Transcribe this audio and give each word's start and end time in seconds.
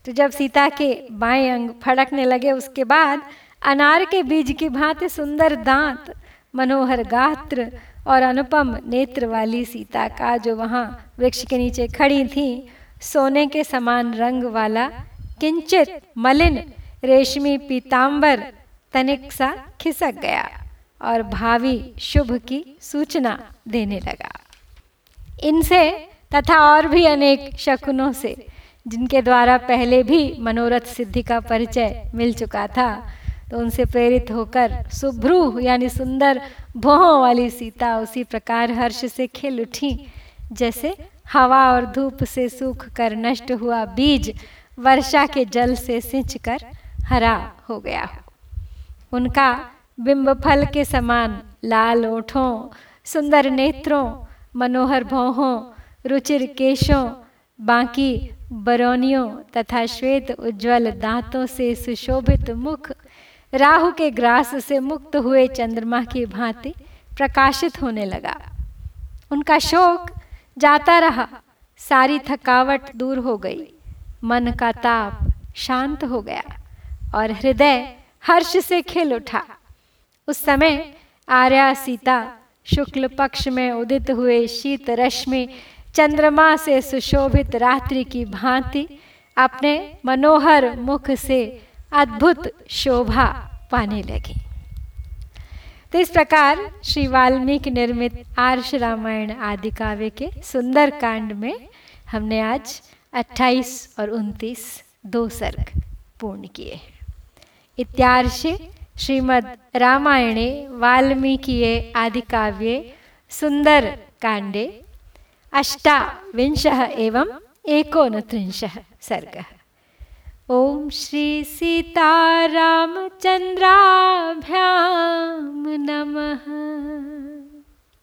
तो 0.05 0.11
जब 0.11 0.29
सीता 0.31 0.65
के 0.69 0.89
बाएँ 1.11 1.49
अंग 1.49 1.69
फड़कने 1.83 2.25
लगे, 2.25 2.51
उसके 2.51 2.83
बाद 2.85 3.21
अनार 3.65 4.05
के 4.05 4.23
बीज 4.23 4.51
की 4.59 4.69
भांति 4.69 5.09
सुंदर 5.09 5.55
दांत, 5.63 6.13
मनोहर 6.55 7.03
गात्र 7.03 7.67
और 8.07 8.21
अनुपम 8.23 8.77
नेत्र 8.87 9.25
वाली 9.27 9.65
सीता 9.65 10.07
का 10.07 10.37
जो 10.37 10.55
वहाँ 10.55 10.85
वृक्ष 11.19 11.45
के 11.45 11.57
नीचे 11.57 11.87
खड़ी 11.87 12.23
थी 12.27 12.49
सोने 13.01 13.45
के 13.47 13.63
समान 13.63 14.13
रंग 14.13 14.43
वाला, 14.53 14.87
किंचित 15.39 15.89
मलिन, 16.17 16.57
रेशमी 17.03 17.57
पीतांबर 17.59 18.43
तनिक 18.93 19.31
सा 19.31 19.53
खिसक 19.81 20.19
गया 20.21 20.47
और 21.01 21.21
भावी 21.23 21.79
शुभ 22.01 22.31
की 22.47 22.63
सूचना 22.81 23.37
देने 23.67 23.99
लगा। 23.99 24.31
इनसे 25.43 25.89
तथा 26.31 26.59
और 26.65 26.87
भी 26.87 27.05
अनेक 27.05 27.55
शकुनों 27.59 28.11
से, 28.13 28.35
जिनके 28.85 29.21
द्वारा 29.21 29.57
पहले 29.59 30.01
भी 30.03 30.21
मनोरथ 30.39 30.85
सिद्धि 30.87 31.21
का 31.23 31.39
परिचय 31.39 32.11
मिल 32.15 32.33
चुका 32.33 32.65
था 32.67 32.89
तो 33.51 33.57
उनसे 33.57 33.85
प्रेरित 33.85 34.31
होकर 34.31 34.73
सुभ्रू 34.93 35.59
यानी 35.59 35.89
सुंदर 35.89 36.41
भोहों 36.77 37.19
वाली 37.21 37.49
सीता 37.49 37.97
उसी 37.99 38.23
प्रकार 38.23 38.71
हर्ष 38.71 39.05
से 39.05 39.27
खिल 39.27 39.61
उठी, 39.61 39.91
जैसे 40.51 40.95
हवा 41.33 41.71
और 41.71 41.85
धूप 41.85 42.23
से 42.23 42.49
सूख 42.49 42.89
कर 42.89 43.15
नष्ट 43.15 43.51
हुआ 43.51 43.85
बीज 43.85 44.33
वर्षा 44.79 45.25
के 45.25 45.45
जल 45.45 45.75
से 45.75 46.01
सिंच 46.01 46.37
कर 46.37 46.59
हरा 47.07 47.51
हो 47.69 47.79
गया 47.79 48.03
हो। 48.03 48.33
उनका 49.13 49.69
बिंब 49.99 50.41
फल 50.41 50.65
के 50.65 50.85
समान 50.85 51.41
लाल 51.63 52.05
ओठों, 52.05 52.69
सुंदर 53.05 53.49
नेत्रों, 53.49 54.25
मनोहर 54.55 55.03
भौहों, 55.03 55.71
रुचिर 56.09 56.45
केशों, 56.57 57.09
बाकी 57.61 58.31
बरौनियों 58.51 59.29
तथा 59.29 59.85
श्वेत 59.85 60.31
उज्जवल 60.31 60.91
दांतों 60.91 61.45
से 61.45 61.75
सुशोभित 61.75 62.49
मुख, 62.51 62.91
राहु 63.53 63.91
के 63.91 64.11
ग्रास 64.11 64.65
से 64.65 64.79
मुक्त 64.79 65.15
हुए 65.15 65.47
चंद्रमा 65.47 66.03
की 66.03 66.25
भांति 66.25 66.73
प्रकाशित 67.17 67.81
होने 67.81 68.05
लगा। 68.05 68.35
उनका 69.31 69.59
शोक 69.59 70.09
जाता 70.59 70.99
रहा। 70.99 71.27
सारी 71.77 72.19
थकावट 72.19 72.95
दूर 72.95 73.17
हो 73.17 73.37
गई। 73.37 73.67
मन 74.23 74.51
का 74.51 74.71
ताप 74.71 75.19
शांत 75.55 76.03
हो 76.03 76.21
गया 76.21 76.43
और 77.15 77.31
हृदय 77.31 77.95
हर्ष 78.27 78.57
से 78.57 78.81
खिल 78.81 79.13
उठा। 79.13 79.43
उस 80.27 80.43
समय 80.43 80.93
आर्या, 81.29 81.73
सीता, 81.73 82.35
शुक्ल 82.65 83.07
पक्ष 83.07 83.47
में 83.47 83.71
उदित 83.71 84.11
हुए 84.11 84.47
शीत 84.47 84.89
रश्मि 84.89 85.47
चंद्रमा 85.95 86.55
से 86.55 86.81
सुशोभित 86.81 87.55
रात्रि 87.55 88.03
की 88.03 88.25
भांति 88.25 88.87
अपने 89.37 89.97
मनोहर 90.05 90.79
मुख 90.79 91.11
से 91.11 91.39
अद्भुत 91.93 92.51
शोभा 92.69 93.27
पाने 93.71 94.01
लगी। 94.01 94.35
तो 95.93 95.99
इस 95.99 96.09
प्रकार 96.09 96.59
श्री 96.83 97.05
वाल्मीकि 97.07 97.71
निर्मित 97.71 98.13
आर्ष 98.39 98.73
रामायण 98.75 99.31
आदि 99.31 99.69
काव्य 99.71 100.09
के 100.09 100.29
सुंदर 100.43 100.89
कांड 100.99 101.31
में 101.33 101.67
हमने 102.11 102.39
आज 102.41 102.81
28 103.13 103.71
और 103.99 104.11
29 104.17 104.65
दो 105.05 105.27
सर्ग 105.29 105.81
पूर्ण 106.21 106.47
किए। 106.55 106.79
इत्यार्षे 107.77 108.55
श्रीमद् 108.99 109.47
रामायणे 109.75 110.49
वाल्मीकि 110.71 111.57
आदि 111.95 112.21
काव्ये 112.31 112.77
सुंदर 113.31 113.89
कांडे 114.21 114.65
अष्टाविंशः 115.53 116.83
एवं 117.05 117.37
एकोनत्रिंशः 117.77 118.79
सर्गः। 119.01 119.58
ॐ 120.51 120.89
श्री 120.89 121.43
सीतारामचन्द्राभ्यां 121.43 122.17
नमः। 125.77 126.45